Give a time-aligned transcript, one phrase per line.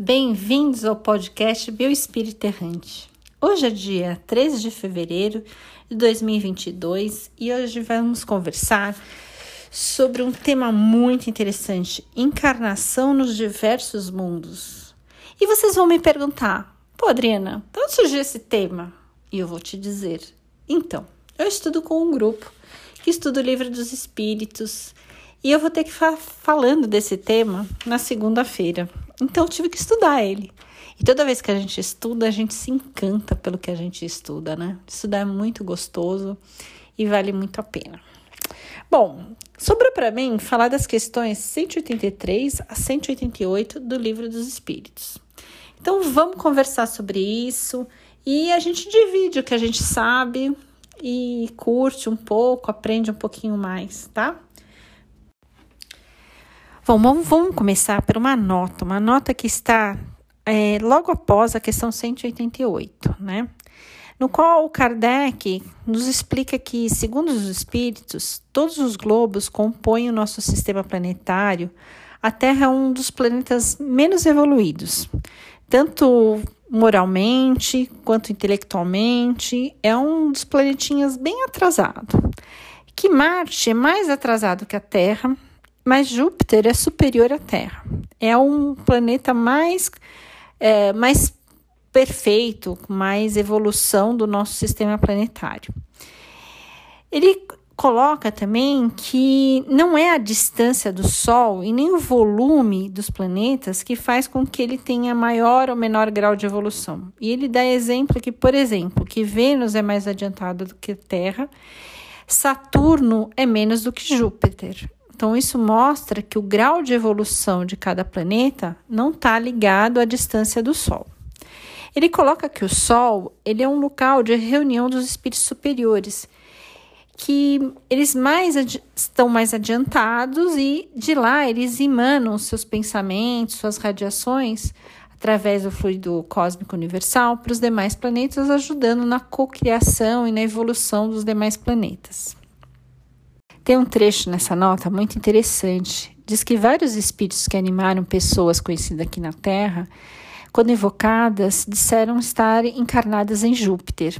[0.00, 3.10] Bem-vindos ao podcast Bioespírito Errante.
[3.40, 5.42] Hoje é dia 13 de fevereiro
[5.90, 8.96] de 2022 e hoje vamos conversar
[9.72, 14.94] sobre um tema muito interessante: encarnação nos diversos mundos.
[15.40, 18.94] E vocês vão me perguntar, pô, Adriana, de onde surgiu esse tema?
[19.32, 20.22] E eu vou te dizer.
[20.68, 21.04] Então,
[21.36, 22.52] eu estudo com um grupo
[23.02, 24.94] que estuda o livro dos espíritos
[25.48, 28.86] e eu vou ter que ficar falando desse tema na segunda-feira.
[29.18, 30.52] Então eu tive que estudar ele.
[31.00, 34.04] E toda vez que a gente estuda, a gente se encanta pelo que a gente
[34.04, 34.76] estuda, né?
[34.86, 36.36] Estudar é muito gostoso
[36.98, 37.98] e vale muito a pena.
[38.90, 39.24] Bom,
[39.56, 45.16] sobrou para mim falar das questões 183 a 188 do Livro dos Espíritos.
[45.80, 47.86] Então vamos conversar sobre isso
[48.26, 50.54] e a gente divide o que a gente sabe
[51.02, 54.38] e curte um pouco, aprende um pouquinho mais, tá?
[56.88, 59.94] Bom, vamos, vamos começar por uma nota, uma nota que está
[60.46, 63.46] é, logo após a questão 188, né?
[64.18, 70.14] No qual o Kardec nos explica que, segundo os espíritos, todos os globos compõem o
[70.14, 71.70] nosso sistema planetário.
[72.22, 75.10] A Terra é um dos planetas menos evoluídos,
[75.68, 82.32] tanto moralmente quanto intelectualmente, é um dos planetinhas bem atrasado.
[82.96, 85.36] Que Marte é mais atrasado que a Terra,
[85.88, 87.82] mas Júpiter é superior à Terra.
[88.20, 89.90] É um planeta mais,
[90.60, 91.32] é, mais
[91.90, 95.72] perfeito, com mais evolução do nosso sistema planetário.
[97.10, 97.40] Ele
[97.74, 103.82] coloca também que não é a distância do Sol e nem o volume dos planetas
[103.82, 107.10] que faz com que ele tenha maior ou menor grau de evolução.
[107.18, 111.48] E ele dá exemplo que, por exemplo, que Vênus é mais adiantado do que Terra,
[112.26, 114.90] Saturno é menos do que Júpiter.
[115.18, 120.04] Então, isso mostra que o grau de evolução de cada planeta não está ligado à
[120.04, 121.08] distância do Sol.
[121.92, 126.28] Ele coloca que o Sol ele é um local de reunião dos espíritos superiores,
[127.16, 128.54] que eles mais
[128.94, 134.72] estão mais adiantados e de lá eles emanam seus pensamentos, suas radiações
[135.12, 141.10] através do fluido cósmico universal para os demais planetas, ajudando na cocriação e na evolução
[141.10, 142.37] dos demais planetas.
[143.68, 146.16] Tem um trecho nessa nota muito interessante.
[146.24, 149.86] Diz que vários espíritos que animaram pessoas conhecidas aqui na Terra,
[150.50, 154.16] quando evocadas, disseram estar encarnadas em Júpiter.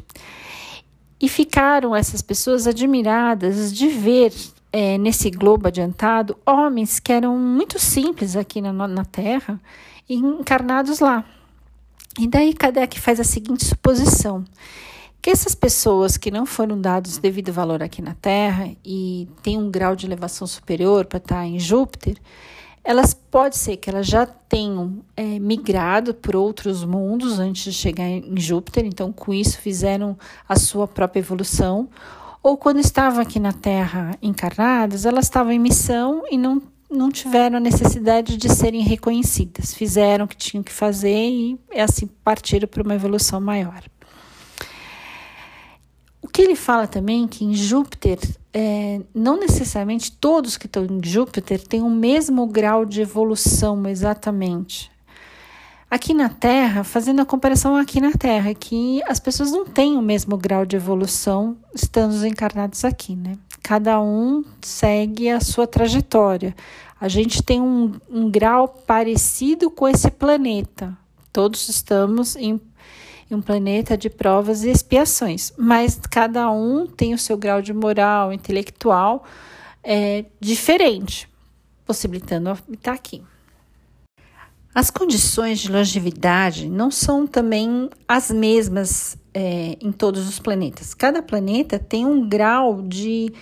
[1.18, 4.34] E ficaram essas pessoas admiradas de ver
[4.70, 9.58] é, nesse globo adiantado homens que eram muito simples aqui na, na Terra
[10.10, 11.24] encarnados lá.
[12.20, 14.44] E daí Kardec faz a seguinte suposição:
[15.28, 19.70] que essas pessoas que não foram dados devido valor aqui na Terra e têm um
[19.70, 22.16] grau de elevação superior para estar em Júpiter,
[22.82, 28.08] elas pode ser que elas já tenham é, migrado por outros mundos antes de chegar
[28.08, 30.16] em Júpiter, então com isso fizeram
[30.48, 31.90] a sua própria evolução,
[32.42, 37.58] ou quando estavam aqui na Terra encarnadas, elas estavam em missão e não, não tiveram
[37.58, 42.82] a necessidade de serem reconhecidas, fizeram o que tinham que fazer e assim partiram para
[42.82, 43.82] uma evolução maior.
[46.38, 48.16] Que ele fala também que em Júpiter,
[48.54, 54.88] é, não necessariamente todos que estão em Júpiter têm o mesmo grau de evolução exatamente.
[55.90, 60.00] Aqui na Terra, fazendo a comparação aqui na Terra, que as pessoas não têm o
[60.00, 63.36] mesmo grau de evolução estando encarnados aqui, né?
[63.60, 66.54] Cada um segue a sua trajetória.
[67.00, 70.96] A gente tem um, um grau parecido com esse planeta.
[71.32, 72.60] Todos estamos em
[73.34, 78.32] um planeta de provas e expiações, mas cada um tem o seu grau de moral,
[78.32, 79.24] intelectual
[79.82, 81.28] é, diferente,
[81.86, 83.22] possibilitando habitar aqui.
[84.74, 90.94] As condições de longevidade não são também as mesmas é, em todos os planetas.
[90.94, 93.32] Cada planeta tem um grau de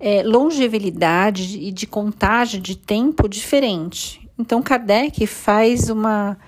[0.00, 4.28] é, longevidade e de contagem de tempo diferente.
[4.38, 6.38] Então, Kardec faz uma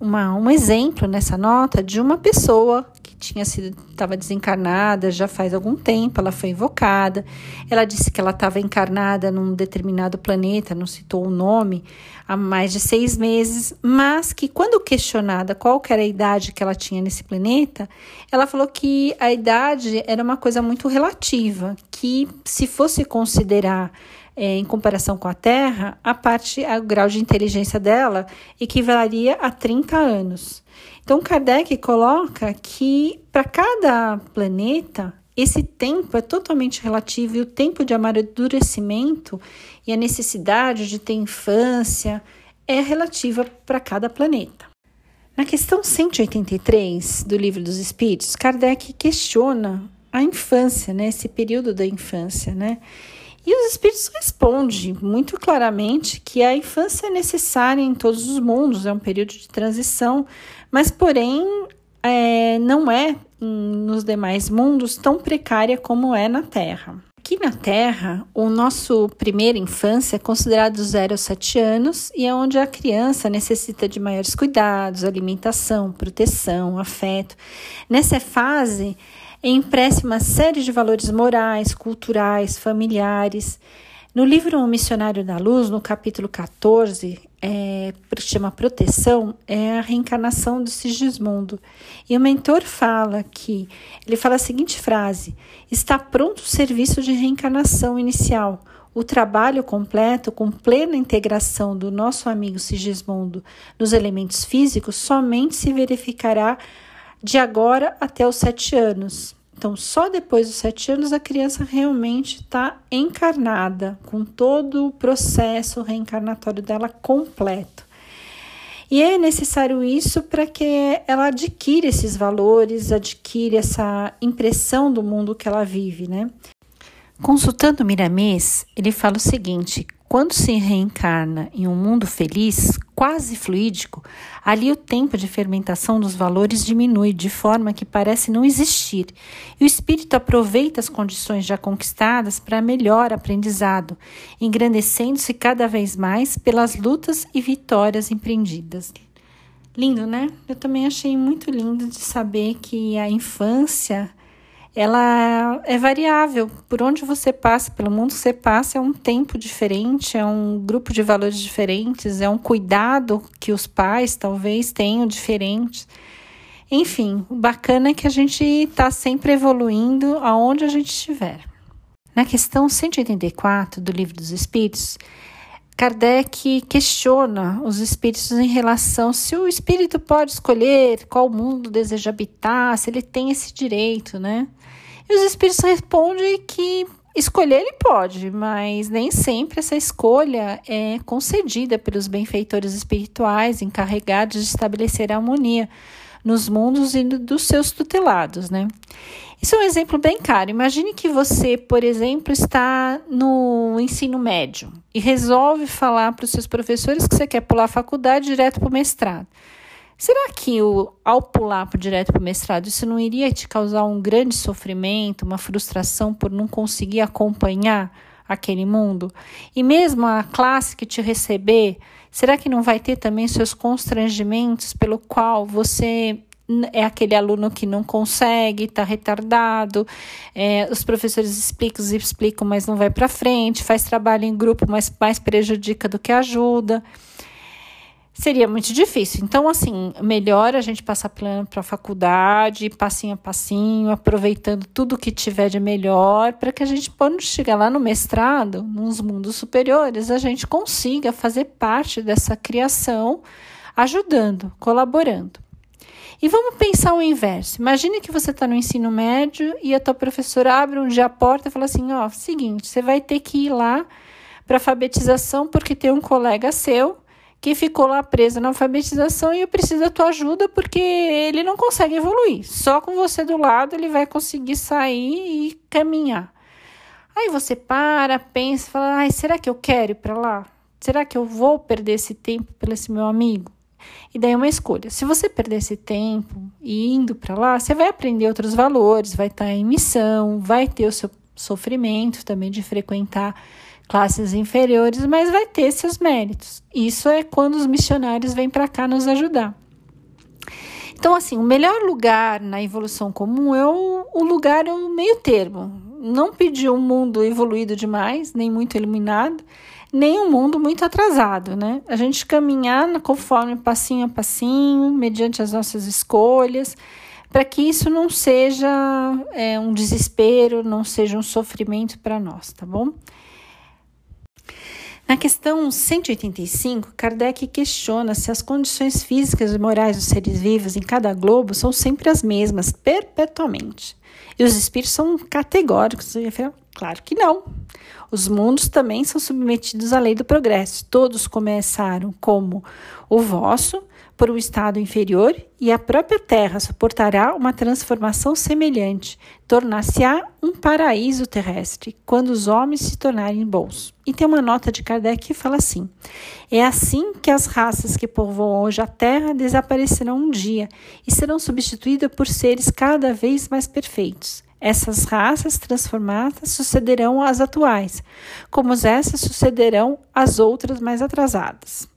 [0.00, 5.52] uma, um exemplo nessa nota de uma pessoa que tinha sido estava desencarnada já faz
[5.52, 7.24] algum tempo, ela foi invocada.
[7.68, 11.82] Ela disse que ela estava encarnada num determinado planeta, não citou o nome,
[12.28, 16.76] há mais de seis meses, mas que quando questionada qual era a idade que ela
[16.76, 17.88] tinha nesse planeta,
[18.30, 23.90] ela falou que a idade era uma coisa muito relativa, que se fosse considerar
[24.38, 28.26] em comparação com a Terra, a parte, o grau de inteligência dela
[28.60, 30.62] equivaleria a 30 anos.
[31.02, 37.84] Então, Kardec coloca que para cada planeta, esse tempo é totalmente relativo e o tempo
[37.84, 39.40] de amadurecimento
[39.86, 42.22] e a necessidade de ter infância
[42.66, 44.66] é relativa para cada planeta.
[45.36, 51.86] Na questão 183 do Livro dos Espíritos, Kardec questiona a infância, né, esse período da
[51.86, 52.78] infância, né?
[53.48, 58.84] E os espíritos respondem muito claramente que a infância é necessária em todos os mundos,
[58.84, 60.26] é um período de transição,
[60.70, 61.66] mas porém
[62.02, 67.02] é, não é nos demais mundos tão precária como é na Terra.
[67.28, 72.34] Aqui na Terra, o nosso primeira infância é considerado 0 a 7 anos e é
[72.34, 77.36] onde a criança necessita de maiores cuidados, alimentação, proteção, afeto.
[77.86, 78.96] Nessa fase,
[79.44, 83.60] impressa uma série de valores morais, culturais, familiares.
[84.14, 90.62] No livro O Missionário da Luz, no capítulo 14, é, chama Proteção, é a reencarnação
[90.62, 91.58] do Sigismundo.
[92.08, 93.68] E o mentor fala que,
[94.06, 95.34] ele fala a seguinte frase:
[95.70, 98.64] está pronto o serviço de reencarnação inicial.
[98.94, 103.44] O trabalho completo, com plena integração do nosso amigo Sigismundo
[103.78, 106.58] nos elementos físicos, somente se verificará
[107.22, 109.37] de agora até os sete anos.
[109.58, 115.82] Então, só depois dos sete anos a criança realmente está encarnada, com todo o processo
[115.82, 117.84] reencarnatório dela completo.
[118.88, 125.34] E é necessário isso para que ela adquira esses valores, adquira essa impressão do mundo
[125.34, 126.30] que ela vive, né?
[127.20, 134.02] Consultando Miramês, ele fala o seguinte: quando se reencarna em um mundo feliz, quase fluídico,
[134.42, 139.06] ali o tempo de fermentação dos valores diminui de forma que parece não existir,
[139.60, 143.98] e o espírito aproveita as condições já conquistadas para melhor aprendizado,
[144.40, 148.94] engrandecendo-se cada vez mais pelas lutas e vitórias empreendidas.
[149.76, 150.28] Lindo, né?
[150.48, 154.10] Eu também achei muito lindo de saber que a infância
[154.80, 156.48] ela é variável.
[156.68, 160.62] Por onde você passa, pelo mundo que você passa, é um tempo diferente, é um
[160.64, 165.84] grupo de valores diferentes, é um cuidado que os pais talvez tenham diferente.
[166.70, 171.40] Enfim, o bacana é que a gente está sempre evoluindo aonde a gente estiver.
[172.14, 174.96] Na questão 184 do Livro dos Espíritos,
[175.78, 182.76] Kardec questiona os espíritos em relação se o espírito pode escolher qual mundo deseja habitar,
[182.76, 184.48] se ele tem esse direito, né?
[185.08, 186.84] E os espíritos respondem que
[187.14, 194.48] escolher ele pode, mas nem sempre essa escolha é concedida pelos benfeitores espirituais encarregados de
[194.48, 195.68] estabelecer a harmonia
[196.24, 198.68] nos mundos e dos seus tutelados, né?
[199.40, 200.50] Isso é um exemplo bem caro.
[200.50, 206.46] Imagine que você, por exemplo, está no ensino médio e resolve falar para os seus
[206.46, 209.26] professores que você quer pular a faculdade direto para o mestrado.
[209.96, 213.84] Será que o, ao pular para direto para o mestrado, isso não iria te causar
[213.84, 217.92] um grande sofrimento, uma frustração por não conseguir acompanhar
[218.28, 219.12] aquele mundo?
[219.54, 221.78] E mesmo a classe que te receber,
[222.10, 226.18] será que não vai ter também seus constrangimentos pelo qual você
[226.72, 229.86] é aquele aluno que não consegue, está retardado,
[230.34, 234.64] é, os professores explicam e explicam, mas não vai para frente, faz trabalho em grupo,
[234.68, 236.82] mas mais prejudica do que ajuda.
[238.20, 239.20] Seria muito difícil.
[239.22, 244.98] Então, assim, melhor a gente passar plano para a faculdade, passinho a passinho, aproveitando tudo
[244.98, 249.36] que tiver de melhor, para que a gente, quando chegar lá no mestrado, nos mundos
[249.36, 253.22] superiores, a gente consiga fazer parte dessa criação,
[253.76, 255.38] ajudando, colaborando.
[256.20, 257.60] E vamos pensar o inverso.
[257.60, 261.08] Imagine que você está no ensino médio e a tua professora abre um dia a
[261.08, 263.86] porta e fala assim: ó, seguinte, você vai ter que ir lá
[264.44, 266.98] para alfabetização porque tem um colega seu
[267.40, 271.56] que ficou lá preso na alfabetização e eu preciso da tua ajuda porque ele não
[271.56, 272.44] consegue evoluir.
[272.44, 276.32] Só com você do lado ele vai conseguir sair e caminhar.
[277.14, 280.46] Aí você para, pensa, fala: ai, será que eu quero ir para lá?
[280.80, 283.50] Será que eu vou perder esse tempo pelo esse meu amigo?
[284.14, 284.90] E daí é uma escolha.
[284.90, 289.50] Se você perder esse tempo indo para lá, você vai aprender outros valores, vai estar
[289.50, 293.34] em missão, vai ter o seu sofrimento também de frequentar
[293.88, 296.62] classes inferiores, mas vai ter seus méritos.
[296.74, 299.58] Isso é quando os missionários vêm para cá nos ajudar.
[300.94, 305.16] Então, assim, o melhor lugar na evolução comum é o, o lugar, é o meio
[305.16, 305.80] termo.
[306.00, 309.42] Não pedir um mundo evoluído demais, nem muito iluminado,
[309.92, 311.82] nem um mundo muito atrasado, né?
[311.88, 316.76] A gente caminhar conforme passinho a passinho, mediante as nossas escolhas,
[317.30, 318.68] para que isso não seja
[319.32, 322.92] é, um desespero, não seja um sofrimento para nós, tá bom?
[325.08, 330.82] Na questão 185, Kardec questiona se as condições físicas e morais dos seres vivos em
[330.82, 333.96] cada globo são sempre as mesmas, perpetuamente.
[334.38, 336.14] E os espíritos são categóricos.
[336.78, 337.42] Claro que não.
[338.08, 340.84] Os mundos também são submetidos à lei do progresso.
[340.84, 342.62] Todos começaram como
[343.10, 343.82] o vosso,
[344.16, 351.26] por um estado inferior e a própria Terra suportará uma transformação semelhante, tornar-se-á um paraíso
[351.26, 353.92] terrestre quando os homens se tornarem bons.
[354.06, 355.88] E tem uma nota de Kardec que fala assim:
[356.48, 360.68] é assim que as raças que povoam hoje a Terra desaparecerão um dia
[361.04, 364.46] e serão substituídas por seres cada vez mais perfeitos.
[364.60, 368.02] Essas raças transformadas sucederão às atuais,
[368.50, 371.88] como essas sucederão às outras mais atrasadas.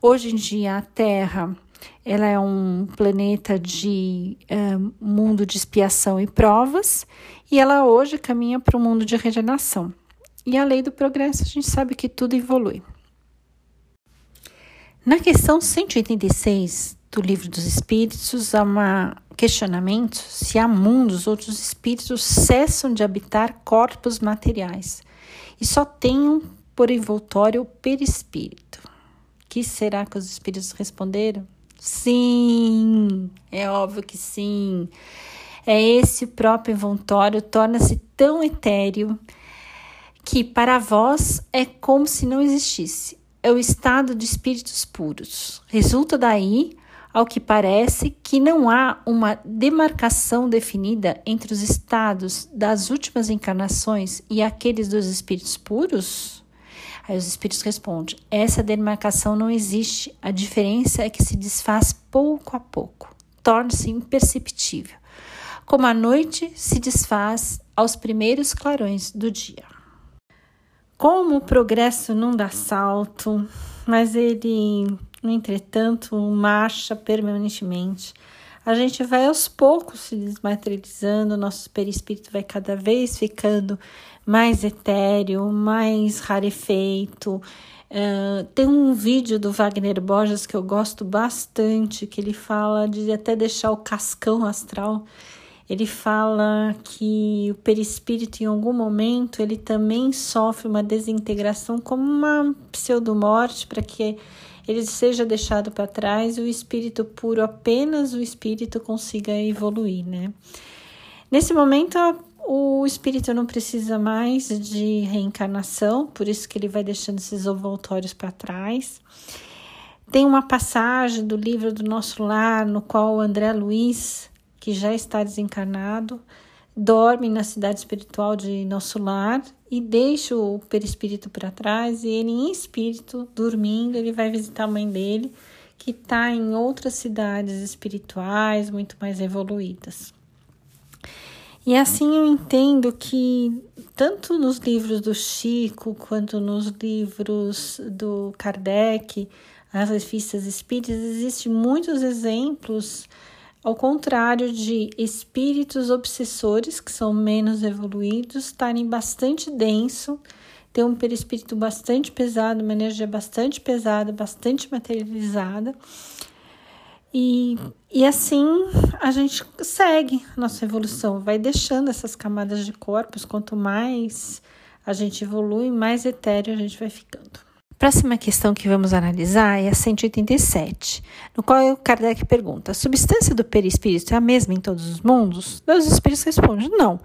[0.00, 1.56] Hoje em dia, a Terra
[2.04, 7.06] ela é um planeta de é, mundo de expiação e provas,
[7.50, 9.92] e ela hoje caminha para o mundo de regeneração.
[10.44, 12.82] E a lei do progresso, a gente sabe que tudo evolui.
[15.06, 21.46] Na questão 186 do Livro dos Espíritos, há um questionamento se há mundos ou os
[21.46, 25.02] espíritos cessam de habitar corpos materiais
[25.60, 26.42] e só tenham
[26.74, 28.80] por envoltório o perispírito.
[29.46, 31.46] Que será que os espíritos responderam?
[31.78, 34.88] Sim, é óbvio que sim.
[35.66, 39.18] É esse próprio envoltório torna-se tão etéreo
[40.24, 43.18] que para vós é como se não existisse.
[43.42, 45.60] É o estado de espíritos puros.
[45.66, 46.74] Resulta daí,
[47.12, 54.22] ao que parece, que não há uma demarcação definida entre os estados das últimas encarnações
[54.30, 56.42] e aqueles dos espíritos puros?
[57.06, 62.56] Aí os espíritos respondem: essa demarcação não existe, a diferença é que se desfaz pouco
[62.56, 64.96] a pouco, torna-se imperceptível,
[65.66, 69.64] como a noite se desfaz aos primeiros clarões do dia.
[70.96, 73.44] Como o progresso não dá salto,
[73.84, 78.12] mas ele, no entretanto, marcha permanentemente.
[78.64, 83.78] A gente vai aos poucos se desmaterializando, nosso perispírito vai cada vez ficando
[84.24, 87.42] mais etéreo, mais rarefeito.
[87.90, 93.10] Uh, tem um vídeo do Wagner Borges que eu gosto bastante, que ele fala de
[93.12, 95.04] até deixar o cascão astral.
[95.68, 102.54] Ele fala que o perispírito, em algum momento, ele também sofre uma desintegração, como uma
[102.70, 104.16] pseudomorte, para que
[104.66, 110.32] ele seja deixado para trás o espírito puro, apenas o espírito, consiga evoluir, né?
[111.30, 111.98] Nesse momento,
[112.46, 118.12] o espírito não precisa mais de reencarnação, por isso que ele vai deixando esses ovoltórios
[118.12, 119.00] para trás.
[120.10, 124.92] Tem uma passagem do livro do Nosso Lar, no qual o André Luiz, que já
[124.94, 126.20] está desencarnado,
[126.76, 132.30] dorme na cidade espiritual de Nosso Lar e deixa o perispírito para trás e ele
[132.30, 135.32] em espírito, dormindo, ele vai visitar a mãe dele,
[135.76, 140.14] que está em outras cidades espirituais muito mais evoluídas.
[141.64, 143.62] E assim eu entendo que,
[143.94, 149.28] tanto nos livros do Chico, quanto nos livros do Kardec,
[149.72, 153.08] as revistas espíritas, existem muitos exemplos,
[153.62, 160.20] ao contrário de espíritos obsessores, que são menos evoluídos, estarem bastante denso,
[160.72, 165.74] ter um perispírito bastante pesado, uma energia bastante pesada, bastante materializada
[167.14, 167.58] e,
[167.90, 168.46] e assim
[168.98, 173.24] a gente segue a nossa evolução, vai deixando essas camadas de corpos.
[173.24, 174.40] Quanto mais
[174.84, 177.51] a gente evolui, mais etéreo a gente vai ficando.
[177.82, 181.02] Próxima questão que vamos analisar é a 187,
[181.36, 185.60] no qual Kardec pergunta: a substância do perispírito é a mesma em todos os mundos?
[185.66, 187.00] Os espíritos respondem: não,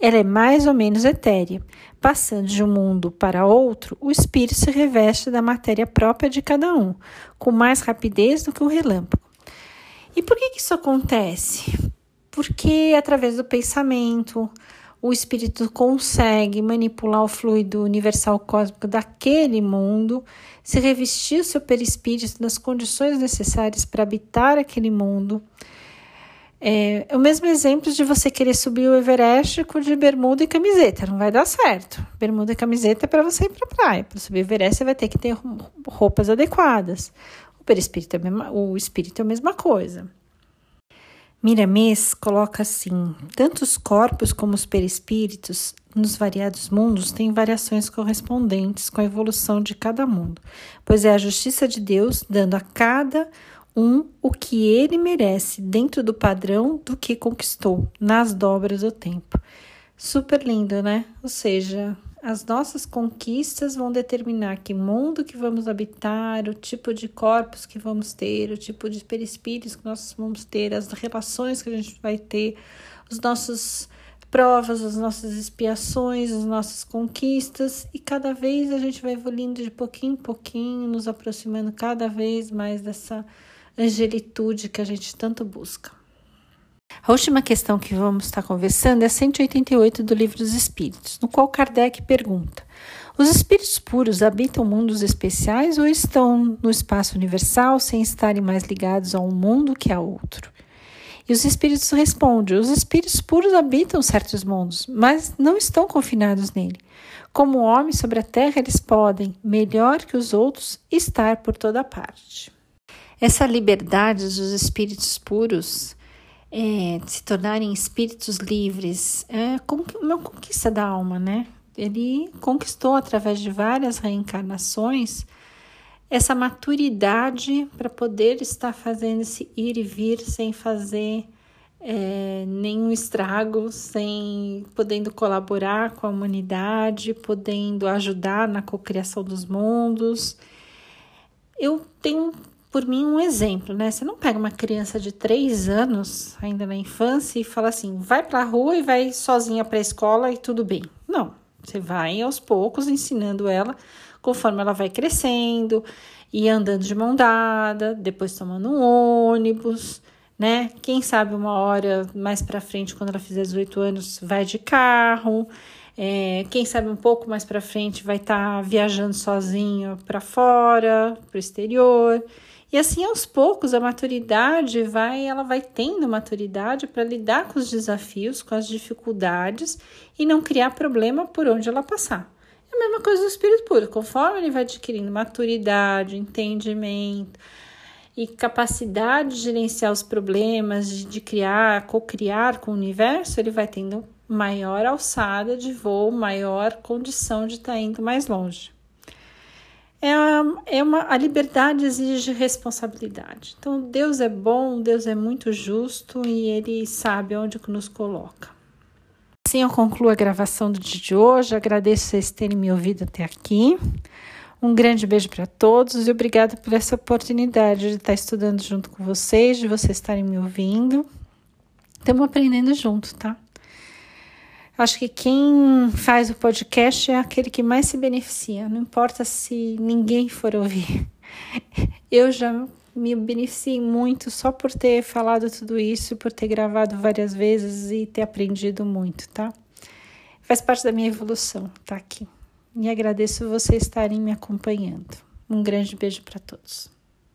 [0.00, 1.62] ela é mais ou menos etérea.
[2.00, 6.74] Passando de um mundo para outro, o espírito se reveste da matéria própria de cada
[6.74, 6.94] um,
[7.38, 9.22] com mais rapidez do que o relâmpago.
[10.16, 11.90] E por que, que isso acontece?
[12.30, 14.48] Porque através do pensamento,
[15.02, 20.24] o espírito consegue manipular o fluido universal cósmico daquele mundo,
[20.62, 25.42] se revestir o seu perispírito das condições necessárias para habitar aquele mundo.
[26.60, 30.46] É, é, o mesmo exemplo de você querer subir o Everest com de bermuda e
[30.46, 32.00] camiseta, não vai dar certo.
[32.20, 34.04] Bermuda e camiseta é para você ir para a praia.
[34.04, 35.36] Para subir o Everest, você vai ter que ter
[35.88, 37.12] roupas adequadas.
[37.58, 40.08] O perispírito é mesma, o espírito é a mesma coisa.
[41.42, 48.88] Miramês coloca assim: tanto os corpos como os perispíritos nos variados mundos têm variações correspondentes
[48.88, 50.40] com a evolução de cada mundo,
[50.84, 53.28] pois é a justiça de Deus dando a cada
[53.74, 59.40] um o que ele merece dentro do padrão do que conquistou nas dobras do tempo.
[59.96, 61.06] Super lindo, né?
[61.22, 67.08] Ou seja, as nossas conquistas vão determinar que mundo que vamos habitar, o tipo de
[67.08, 71.68] corpos que vamos ter, o tipo de perispíritos que nós vamos ter, as relações que
[71.68, 72.56] a gente vai ter,
[73.10, 73.88] os nossos
[74.30, 79.70] provas, as nossas expiações, as nossas conquistas, e cada vez a gente vai evoluindo de
[79.70, 83.26] pouquinho em pouquinho, nos aproximando cada vez mais dessa
[83.76, 86.01] angelitude que a gente tanto busca.
[87.00, 91.28] A última questão que vamos estar conversando é a 188 do Livro dos Espíritos, no
[91.28, 92.64] qual Kardec pergunta:
[93.16, 99.14] Os espíritos puros habitam mundos especiais ou estão no espaço universal sem estarem mais ligados
[99.14, 100.52] a um mundo que a outro?
[101.28, 106.78] E os espíritos respondem: Os espíritos puros habitam certos mundos, mas não estão confinados nele.
[107.32, 112.52] Como homens sobre a terra, eles podem, melhor que os outros, estar por toda parte.
[113.20, 115.96] Essa liberdade dos espíritos puros
[116.52, 119.56] é, se tornarem espíritos livres é
[120.02, 121.46] uma conquista da alma, né?
[121.74, 125.24] Ele conquistou através de várias reencarnações
[126.10, 131.24] essa maturidade para poder estar fazendo esse ir e vir sem fazer
[131.80, 140.36] é, nenhum estrago, sem podendo colaborar com a humanidade, podendo ajudar na cocriação dos mundos.
[141.58, 142.32] Eu tenho
[142.72, 143.90] por mim um exemplo, né?
[143.90, 148.22] Você não pega uma criança de três anos, ainda na infância, e fala assim: vai
[148.22, 150.82] para a rua e vai sozinha para a escola e tudo bem.
[151.06, 153.76] Não, você vai aos poucos ensinando ela
[154.22, 155.84] conforme ela vai crescendo
[156.32, 160.00] e andando de mão dada, depois tomando um ônibus,
[160.38, 160.70] né?
[160.80, 165.46] Quem sabe uma hora mais para frente, quando ela fizer 18 anos, vai de carro.
[165.98, 171.18] É, quem sabe um pouco mais para frente vai estar tá viajando sozinho para fora,
[171.30, 172.24] para o exterior.
[172.72, 177.70] E assim, aos poucos, a maturidade vai, ela vai tendo maturidade para lidar com os
[177.70, 179.78] desafios, com as dificuldades
[180.18, 182.32] e não criar problema por onde ela passar.
[182.72, 187.38] É a mesma coisa do espírito puro, conforme ele vai adquirindo maturidade, entendimento
[188.16, 193.68] e capacidade de gerenciar os problemas, de, de criar, co-criar com o universo, ele vai
[193.68, 198.72] tendo maior alçada de voo, maior condição de estar tá indo mais longe
[200.02, 203.54] é, a, é uma, a liberdade exige responsabilidade.
[203.56, 208.50] Então, Deus é bom, Deus é muito justo e Ele sabe onde nos coloca.
[209.46, 211.54] Assim eu concluo a gravação do dia de hoje.
[211.54, 213.78] Agradeço vocês terem me ouvido até aqui.
[214.60, 219.04] Um grande beijo para todos e obrigada por essa oportunidade de estar estudando junto com
[219.04, 221.06] vocês, de vocês estarem me ouvindo.
[221.98, 223.36] Estamos aprendendo junto, tá?
[224.82, 229.76] Acho que quem faz o podcast é aquele que mais se beneficia, não importa se
[229.78, 231.06] ninguém for ouvir.
[232.10, 237.32] Eu já me beneficiei muito só por ter falado tudo isso, por ter gravado várias
[237.32, 239.54] vezes e ter aprendido muito, tá?
[240.40, 242.26] Faz parte da minha evolução, tá aqui.
[242.74, 245.16] E agradeço vocês estarem me acompanhando.
[245.48, 246.90] Um grande beijo para todos.